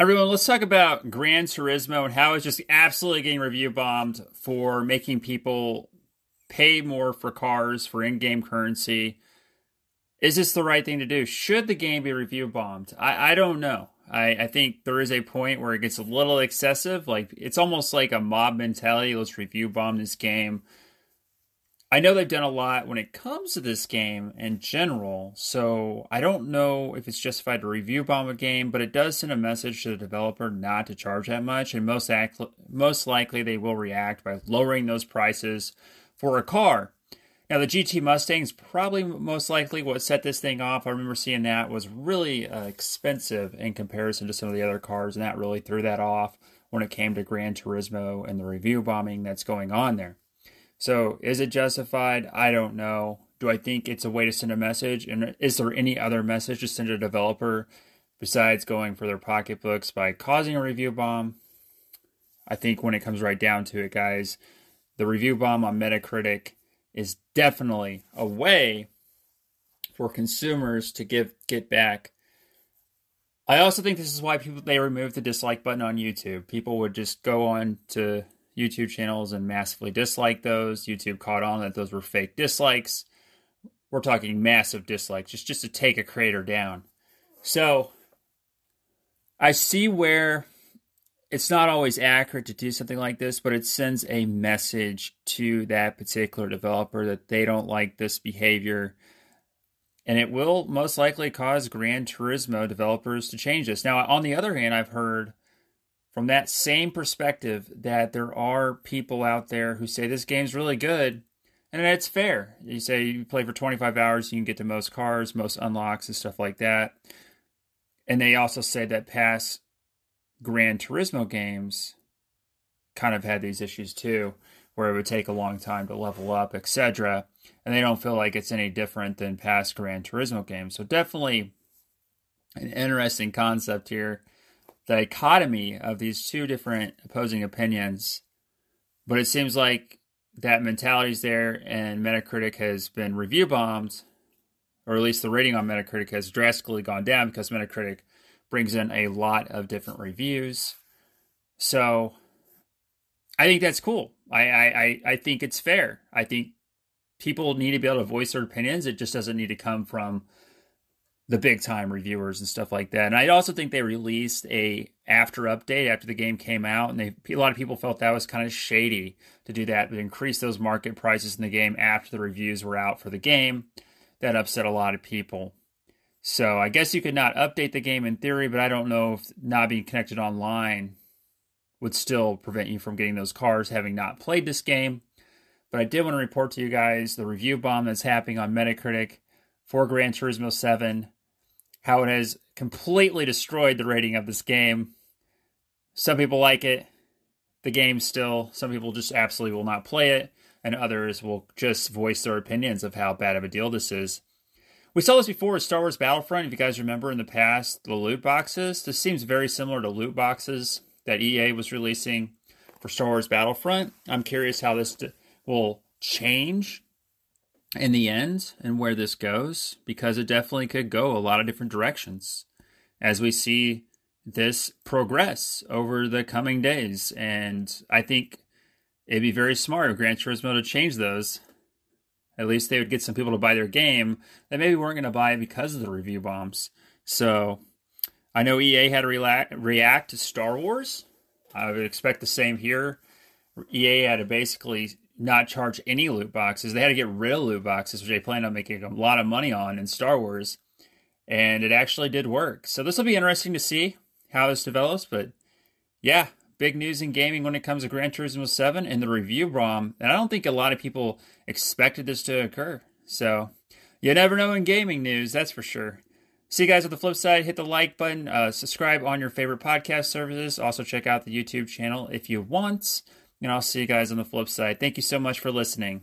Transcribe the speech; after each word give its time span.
Everyone, 0.00 0.28
let's 0.28 0.46
talk 0.46 0.62
about 0.62 1.10
Gran 1.10 1.44
Turismo 1.44 2.06
and 2.06 2.14
how 2.14 2.32
it's 2.32 2.42
just 2.42 2.62
absolutely 2.70 3.20
getting 3.20 3.38
review 3.38 3.70
bombed 3.70 4.22
for 4.32 4.82
making 4.82 5.20
people 5.20 5.90
pay 6.48 6.80
more 6.80 7.12
for 7.12 7.30
cars 7.30 7.84
for 7.84 8.02
in 8.02 8.18
game 8.18 8.42
currency. 8.42 9.18
Is 10.22 10.36
this 10.36 10.54
the 10.54 10.64
right 10.64 10.82
thing 10.82 11.00
to 11.00 11.04
do? 11.04 11.26
Should 11.26 11.66
the 11.66 11.74
game 11.74 12.02
be 12.02 12.14
review 12.14 12.48
bombed? 12.48 12.94
I, 12.98 13.32
I 13.32 13.34
don't 13.34 13.60
know. 13.60 13.90
I, 14.10 14.28
I 14.30 14.46
think 14.46 14.84
there 14.84 15.02
is 15.02 15.12
a 15.12 15.20
point 15.20 15.60
where 15.60 15.74
it 15.74 15.82
gets 15.82 15.98
a 15.98 16.02
little 16.02 16.38
excessive. 16.38 17.06
Like 17.06 17.34
it's 17.36 17.58
almost 17.58 17.92
like 17.92 18.10
a 18.10 18.20
mob 18.20 18.56
mentality. 18.56 19.14
Let's 19.14 19.36
review 19.36 19.68
bomb 19.68 19.98
this 19.98 20.14
game. 20.14 20.62
I 21.92 21.98
know 21.98 22.14
they've 22.14 22.28
done 22.28 22.44
a 22.44 22.48
lot 22.48 22.86
when 22.86 22.98
it 22.98 23.12
comes 23.12 23.54
to 23.54 23.60
this 23.60 23.84
game 23.84 24.32
in 24.38 24.60
general, 24.60 25.32
so 25.34 26.06
I 26.08 26.20
don't 26.20 26.48
know 26.48 26.94
if 26.94 27.08
it's 27.08 27.18
justified 27.18 27.62
to 27.62 27.66
review 27.66 28.04
bomb 28.04 28.28
a 28.28 28.34
game, 28.34 28.70
but 28.70 28.80
it 28.80 28.92
does 28.92 29.18
send 29.18 29.32
a 29.32 29.36
message 29.36 29.82
to 29.82 29.90
the 29.90 29.96
developer 29.96 30.50
not 30.50 30.86
to 30.86 30.94
charge 30.94 31.26
that 31.26 31.42
much, 31.42 31.74
and 31.74 31.84
most 31.84 32.08
act- 32.08 32.40
most 32.68 33.08
likely 33.08 33.42
they 33.42 33.58
will 33.58 33.74
react 33.74 34.22
by 34.22 34.40
lowering 34.46 34.86
those 34.86 35.04
prices 35.04 35.72
for 36.16 36.38
a 36.38 36.44
car. 36.44 36.92
Now 37.50 37.58
the 37.58 37.66
GT 37.66 38.00
Mustang 38.00 38.42
is 38.42 38.52
probably 38.52 39.02
most 39.02 39.50
likely 39.50 39.82
what 39.82 40.00
set 40.00 40.22
this 40.22 40.38
thing 40.38 40.60
off. 40.60 40.86
I 40.86 40.90
remember 40.90 41.16
seeing 41.16 41.42
that 41.42 41.70
was 41.70 41.88
really 41.88 42.48
uh, 42.48 42.66
expensive 42.66 43.52
in 43.54 43.74
comparison 43.74 44.28
to 44.28 44.32
some 44.32 44.48
of 44.48 44.54
the 44.54 44.62
other 44.62 44.78
cars, 44.78 45.16
and 45.16 45.24
that 45.24 45.36
really 45.36 45.58
threw 45.58 45.82
that 45.82 45.98
off 45.98 46.38
when 46.70 46.84
it 46.84 46.90
came 46.90 47.16
to 47.16 47.24
Gran 47.24 47.54
Turismo 47.54 48.24
and 48.28 48.38
the 48.38 48.44
review 48.44 48.80
bombing 48.80 49.24
that's 49.24 49.42
going 49.42 49.72
on 49.72 49.96
there. 49.96 50.18
So 50.80 51.18
is 51.22 51.40
it 51.40 51.50
justified? 51.50 52.28
I 52.32 52.50
don't 52.50 52.74
know. 52.74 53.20
Do 53.38 53.50
I 53.50 53.58
think 53.58 53.86
it's 53.86 54.06
a 54.06 54.10
way 54.10 54.24
to 54.24 54.32
send 54.32 54.50
a 54.50 54.56
message? 54.56 55.06
And 55.06 55.36
is 55.38 55.58
there 55.58 55.72
any 55.72 55.98
other 55.98 56.22
message 56.22 56.60
to 56.60 56.68
send 56.68 56.88
a 56.88 56.96
developer 56.96 57.68
besides 58.18 58.64
going 58.64 58.94
for 58.94 59.06
their 59.06 59.18
pocketbooks 59.18 59.90
by 59.90 60.12
causing 60.12 60.56
a 60.56 60.62
review 60.62 60.90
bomb? 60.90 61.36
I 62.48 62.56
think 62.56 62.82
when 62.82 62.94
it 62.94 63.00
comes 63.00 63.20
right 63.20 63.38
down 63.38 63.66
to 63.66 63.84
it, 63.84 63.92
guys, 63.92 64.38
the 64.96 65.06
review 65.06 65.36
bomb 65.36 65.64
on 65.64 65.78
Metacritic 65.78 66.52
is 66.94 67.16
definitely 67.34 68.02
a 68.16 68.24
way 68.24 68.88
for 69.94 70.08
consumers 70.08 70.92
to 70.92 71.04
give 71.04 71.34
get 71.46 71.68
back. 71.68 72.12
I 73.46 73.58
also 73.58 73.82
think 73.82 73.98
this 73.98 74.14
is 74.14 74.22
why 74.22 74.38
people 74.38 74.62
they 74.62 74.78
removed 74.78 75.14
the 75.14 75.20
dislike 75.20 75.62
button 75.62 75.82
on 75.82 75.98
YouTube. 75.98 76.46
People 76.46 76.78
would 76.78 76.94
just 76.94 77.22
go 77.22 77.46
on 77.46 77.78
to 77.88 78.24
YouTube 78.56 78.90
channels 78.90 79.32
and 79.32 79.46
massively 79.46 79.90
dislike 79.90 80.42
those. 80.42 80.86
YouTube 80.86 81.18
caught 81.18 81.42
on 81.42 81.60
that 81.60 81.74
those 81.74 81.92
were 81.92 82.00
fake 82.00 82.36
dislikes. 82.36 83.04
We're 83.90 84.00
talking 84.00 84.42
massive 84.42 84.86
dislikes, 84.86 85.30
just 85.30 85.46
just 85.46 85.62
to 85.62 85.68
take 85.68 85.98
a 85.98 86.04
creator 86.04 86.42
down. 86.42 86.84
So 87.42 87.90
I 89.38 89.52
see 89.52 89.88
where 89.88 90.46
it's 91.30 91.50
not 91.50 91.68
always 91.68 91.98
accurate 91.98 92.46
to 92.46 92.54
do 92.54 92.72
something 92.72 92.98
like 92.98 93.18
this, 93.18 93.40
but 93.40 93.52
it 93.52 93.64
sends 93.64 94.04
a 94.08 94.26
message 94.26 95.14
to 95.24 95.64
that 95.66 95.96
particular 95.96 96.48
developer 96.48 97.06
that 97.06 97.28
they 97.28 97.44
don't 97.44 97.68
like 97.68 97.96
this 97.96 98.18
behavior. 98.18 98.96
And 100.04 100.18
it 100.18 100.30
will 100.30 100.66
most 100.66 100.98
likely 100.98 101.30
cause 101.30 101.68
Gran 101.68 102.04
Turismo 102.04 102.66
developers 102.68 103.28
to 103.28 103.36
change 103.36 103.66
this. 103.66 103.84
Now, 103.84 104.04
on 104.06 104.22
the 104.22 104.34
other 104.34 104.56
hand, 104.56 104.74
I've 104.74 104.88
heard 104.88 105.32
from 106.12 106.26
that 106.26 106.48
same 106.48 106.90
perspective 106.90 107.70
that 107.74 108.12
there 108.12 108.34
are 108.34 108.74
people 108.74 109.22
out 109.22 109.48
there 109.48 109.76
who 109.76 109.86
say 109.86 110.06
this 110.06 110.24
game's 110.24 110.54
really 110.54 110.76
good 110.76 111.22
and 111.72 111.82
it's 111.82 112.08
fair. 112.08 112.56
You 112.64 112.80
say 112.80 113.04
you 113.04 113.24
play 113.24 113.44
for 113.44 113.52
25 113.52 113.96
hours, 113.96 114.32
you 114.32 114.38
can 114.38 114.44
get 114.44 114.56
to 114.56 114.64
most 114.64 114.92
cars, 114.92 115.34
most 115.34 115.56
unlocks, 115.56 116.08
and 116.08 116.16
stuff 116.16 116.38
like 116.38 116.58
that. 116.58 116.94
And 118.08 118.20
they 118.20 118.34
also 118.34 118.60
say 118.60 118.86
that 118.86 119.06
past 119.06 119.60
Gran 120.42 120.78
Turismo 120.78 121.28
games 121.28 121.94
kind 122.96 123.14
of 123.14 123.22
had 123.22 123.40
these 123.40 123.60
issues 123.60 123.94
too, 123.94 124.34
where 124.74 124.90
it 124.90 124.94
would 124.94 125.06
take 125.06 125.28
a 125.28 125.32
long 125.32 125.60
time 125.60 125.86
to 125.86 125.96
level 125.96 126.32
up, 126.32 126.56
etc. 126.56 127.26
And 127.64 127.72
they 127.72 127.80
don't 127.80 128.02
feel 128.02 128.16
like 128.16 128.34
it's 128.34 128.50
any 128.50 128.68
different 128.68 129.18
than 129.18 129.36
past 129.36 129.76
Gran 129.76 130.02
Turismo 130.02 130.44
games. 130.44 130.74
So 130.74 130.82
definitely 130.82 131.52
an 132.56 132.72
interesting 132.72 133.30
concept 133.30 133.90
here 133.90 134.22
dichotomy 134.90 135.78
of 135.78 136.00
these 136.00 136.26
two 136.26 136.48
different 136.48 136.94
opposing 137.04 137.44
opinions. 137.44 138.22
But 139.06 139.20
it 139.20 139.26
seems 139.26 139.54
like 139.54 140.00
that 140.36 140.64
mentality 140.64 141.12
is 141.12 141.22
there, 141.22 141.62
and 141.64 142.04
Metacritic 142.04 142.56
has 142.56 142.88
been 142.88 143.14
review 143.14 143.46
bombed, 143.46 144.02
or 144.86 144.96
at 144.96 145.02
least 145.02 145.22
the 145.22 145.30
rating 145.30 145.54
on 145.54 145.68
Metacritic 145.68 146.10
has 146.10 146.32
drastically 146.32 146.82
gone 146.82 147.04
down 147.04 147.28
because 147.28 147.50
Metacritic 147.50 147.98
brings 148.50 148.74
in 148.74 148.90
a 148.90 149.06
lot 149.06 149.46
of 149.48 149.68
different 149.68 150.00
reviews. 150.00 150.74
So 151.56 152.14
I 153.38 153.44
think 153.44 153.60
that's 153.60 153.78
cool. 153.78 154.10
I, 154.28 154.42
I, 154.42 155.00
I 155.06 155.16
think 155.16 155.44
it's 155.44 155.60
fair. 155.60 156.00
I 156.12 156.24
think 156.24 156.48
people 157.20 157.54
need 157.54 157.70
to 157.72 157.78
be 157.78 157.86
able 157.86 157.98
to 157.98 158.04
voice 158.04 158.32
their 158.32 158.42
opinions. 158.42 158.86
It 158.86 158.98
just 158.98 159.12
doesn't 159.12 159.36
need 159.36 159.50
to 159.50 159.56
come 159.56 159.84
from 159.84 160.24
the 161.30 161.38
big 161.38 161.62
time 161.62 161.92
reviewers 161.92 162.40
and 162.40 162.48
stuff 162.48 162.72
like 162.72 162.90
that. 162.90 163.06
And 163.06 163.16
I 163.16 163.28
also 163.28 163.52
think 163.52 163.70
they 163.70 163.82
released 163.82 164.46
a 164.46 164.90
after 165.06 165.42
update 165.42 165.88
after 165.88 166.04
the 166.04 166.12
game 166.14 166.36
came 166.36 166.64
out, 166.64 166.90
and 166.90 166.98
they 166.98 167.14
a 167.32 167.38
lot 167.38 167.52
of 167.52 167.56
people 167.56 167.76
felt 167.76 168.00
that 168.00 168.10
was 168.10 168.26
kind 168.26 168.44
of 168.44 168.52
shady 168.52 169.16
to 169.44 169.52
do 169.52 169.64
that, 169.66 169.90
but 169.90 169.98
increase 170.00 170.40
those 170.40 170.58
market 170.58 170.96
prices 170.96 171.36
in 171.36 171.42
the 171.42 171.48
game 171.48 171.76
after 171.78 172.10
the 172.10 172.18
reviews 172.18 172.64
were 172.64 172.76
out 172.76 173.00
for 173.00 173.10
the 173.10 173.18
game. 173.18 173.66
That 174.20 174.34
upset 174.34 174.66
a 174.66 174.72
lot 174.72 174.96
of 174.96 175.04
people. 175.04 175.54
So 176.20 176.58
I 176.58 176.68
guess 176.68 176.96
you 176.96 177.00
could 177.00 177.14
not 177.14 177.36
update 177.36 177.72
the 177.72 177.80
game 177.80 178.04
in 178.04 178.16
theory, 178.16 178.48
but 178.48 178.58
I 178.58 178.68
don't 178.68 178.88
know 178.88 179.14
if 179.14 179.22
not 179.40 179.68
being 179.68 179.84
connected 179.84 180.18
online 180.18 180.96
would 181.80 181.94
still 181.94 182.36
prevent 182.36 182.68
you 182.68 182.80
from 182.80 182.96
getting 182.96 183.14
those 183.14 183.32
cars 183.32 183.68
having 183.68 183.94
not 183.94 184.18
played 184.18 184.46
this 184.46 184.62
game. 184.62 185.02
But 185.70 185.80
I 185.80 185.84
did 185.84 186.02
want 186.02 186.14
to 186.14 186.18
report 186.18 186.50
to 186.52 186.60
you 186.60 186.68
guys 186.68 187.14
the 187.14 187.24
review 187.24 187.56
bomb 187.56 187.84
that's 187.84 188.02
happening 188.02 188.40
on 188.40 188.52
Metacritic 188.52 189.18
for 189.64 189.86
Gran 189.86 190.12
Turismo 190.12 190.52
7 190.52 191.06
how 191.82 192.02
it 192.02 192.08
has 192.08 192.38
completely 192.54 193.24
destroyed 193.24 193.78
the 193.78 193.86
rating 193.86 194.16
of 194.16 194.26
this 194.26 194.42
game. 194.42 194.90
Some 195.94 196.18
people 196.18 196.38
like 196.38 196.64
it. 196.64 196.86
The 197.62 197.70
game 197.70 198.00
still, 198.00 198.50
some 198.52 198.70
people 198.70 198.92
just 198.92 199.12
absolutely 199.12 199.54
will 199.54 199.64
not 199.64 199.84
play 199.84 200.10
it, 200.10 200.32
and 200.64 200.74
others 200.74 201.22
will 201.22 201.46
just 201.56 201.90
voice 201.90 202.22
their 202.22 202.38
opinions 202.38 202.82
of 202.82 202.94
how 202.94 203.12
bad 203.12 203.36
of 203.36 203.44
a 203.44 203.48
deal 203.48 203.68
this 203.68 203.92
is. 203.92 204.22
We 204.92 205.02
saw 205.02 205.16
this 205.16 205.26
before 205.26 205.52
with 205.52 205.62
Star 205.62 205.80
Wars 205.80 205.96
Battlefront. 205.96 206.46
If 206.46 206.52
you 206.52 206.58
guys 206.58 206.78
remember 206.80 207.12
in 207.12 207.18
the 207.18 207.24
past, 207.24 207.84
the 207.84 207.94
loot 207.94 208.22
boxes. 208.22 208.82
This 208.82 208.98
seems 208.98 209.22
very 209.22 209.48
similar 209.48 209.80
to 209.82 209.88
loot 209.88 210.16
boxes 210.16 210.80
that 211.04 211.20
EA 211.20 211.52
was 211.52 211.70
releasing 211.70 212.30
for 212.80 212.88
Star 212.88 213.08
Wars 213.08 213.28
Battlefront. 213.28 213.92
I'm 214.08 214.22
curious 214.22 214.62
how 214.62 214.74
this 214.74 214.96
will 215.46 215.82
change 216.00 216.82
in 217.76 217.92
the 217.92 218.08
end 218.08 218.52
and 218.60 218.78
where 218.78 218.94
this 218.94 219.14
goes 219.14 219.76
because 219.84 220.18
it 220.18 220.26
definitely 220.26 220.66
could 220.66 220.90
go 220.90 221.16
a 221.16 221.18
lot 221.18 221.40
of 221.40 221.46
different 221.46 221.72
directions 221.72 222.46
as 223.00 223.20
we 223.20 223.30
see 223.30 223.84
this 224.26 224.72
progress 224.84 225.62
over 225.70 226.08
the 226.08 226.24
coming 226.24 226.60
days. 226.60 227.12
And 227.12 227.82
I 227.88 228.02
think 228.02 228.38
it'd 229.06 229.22
be 229.22 229.32
very 229.32 229.54
smart 229.54 229.90
of 229.90 229.96
Gran 229.96 230.16
Turismo 230.16 230.52
to 230.54 230.62
change 230.62 230.96
those. 230.96 231.40
At 232.38 232.46
least 232.48 232.70
they 232.70 232.78
would 232.78 232.90
get 232.90 233.02
some 233.02 233.14
people 233.14 233.32
to 233.32 233.38
buy 233.38 233.54
their 233.54 233.68
game 233.68 234.18
that 234.48 234.58
maybe 234.58 234.76
weren't 234.76 234.96
going 234.96 235.04
to 235.04 235.10
buy 235.10 235.36
because 235.36 235.74
of 235.74 235.80
the 235.80 235.90
review 235.90 236.20
bombs. 236.20 236.70
So 237.04 237.60
I 238.34 238.42
know 238.42 238.60
EA 238.60 238.88
had 238.88 239.02
to 239.02 239.08
react 239.08 240.10
to 240.10 240.16
Star 240.16 240.58
Wars. 240.58 241.04
I 241.54 241.70
would 241.70 241.84
expect 241.84 242.20
the 242.20 242.26
same 242.26 242.58
here. 242.58 242.98
EA 243.72 244.02
had 244.02 244.16
to 244.16 244.24
basically 244.24 244.96
not 245.20 245.48
charge 245.48 245.80
any 245.86 246.08
loot 246.08 246.32
boxes. 246.32 246.72
They 246.72 246.80
had 246.80 246.88
to 246.88 246.94
get 246.94 247.08
rid 247.08 247.32
of 247.32 247.42
loot 247.42 247.62
boxes, 247.62 248.00
which 248.00 248.08
they 248.08 248.20
planned 248.20 248.46
on 248.46 248.52
making 248.52 248.82
a 248.82 248.88
lot 248.88 249.18
of 249.18 249.26
money 249.26 249.52
on 249.52 249.78
in 249.78 249.86
Star 249.86 250.18
Wars. 250.18 250.58
And 251.28 251.62
it 251.62 251.70
actually 251.70 252.08
did 252.08 252.26
work. 252.26 252.66
So 252.66 252.82
this 252.82 252.96
will 252.96 253.04
be 253.04 253.16
interesting 253.16 253.52
to 253.52 253.60
see 253.60 253.96
how 254.32 254.48
this 254.48 254.64
develops. 254.64 255.04
But 255.04 255.30
yeah, 256.02 256.28
big 256.58 256.74
news 256.74 257.02
in 257.02 257.12
gaming 257.12 257.44
when 257.44 257.54
it 257.54 257.62
comes 257.62 257.82
to 257.82 257.88
Gran 257.88 258.10
Turismo 258.10 258.48
7 258.48 258.86
and 258.86 259.02
the 259.02 259.08
review 259.08 259.48
bomb. 259.48 259.94
And 260.00 260.10
I 260.10 260.16
don't 260.16 260.28
think 260.28 260.46
a 260.46 260.50
lot 260.50 260.72
of 260.72 260.78
people 260.78 261.20
expected 261.46 262.06
this 262.06 262.22
to 262.24 262.42
occur. 262.42 262.80
So 263.04 263.50
you 264.00 264.14
never 264.14 264.36
know 264.36 264.54
in 264.54 264.64
gaming 264.64 265.02
news, 265.02 265.32
that's 265.32 265.52
for 265.52 265.62
sure. 265.62 266.00
See 266.48 266.64
you 266.64 266.68
guys 266.68 266.84
on 266.84 266.90
the 266.90 266.96
flip 266.96 267.14
side. 267.14 267.44
Hit 267.44 267.54
the 267.54 267.64
like 267.64 267.96
button, 267.96 268.26
uh, 268.26 268.50
subscribe 268.50 269.04
on 269.04 269.20
your 269.20 269.30
favorite 269.30 269.60
podcast 269.60 270.06
services. 270.06 270.58
Also, 270.58 270.82
check 270.82 271.06
out 271.06 271.24
the 271.24 271.36
YouTube 271.36 271.68
channel 271.68 272.08
if 272.10 272.28
you 272.28 272.42
want. 272.42 273.02
And 273.42 273.50
I'll 273.50 273.62
see 273.62 273.80
you 273.80 273.86
guys 273.86 274.10
on 274.10 274.18
the 274.18 274.24
flip 274.24 274.48
side. 274.48 274.80
Thank 274.80 274.96
you 274.96 275.02
so 275.02 275.18
much 275.18 275.40
for 275.40 275.50
listening. 275.50 276.02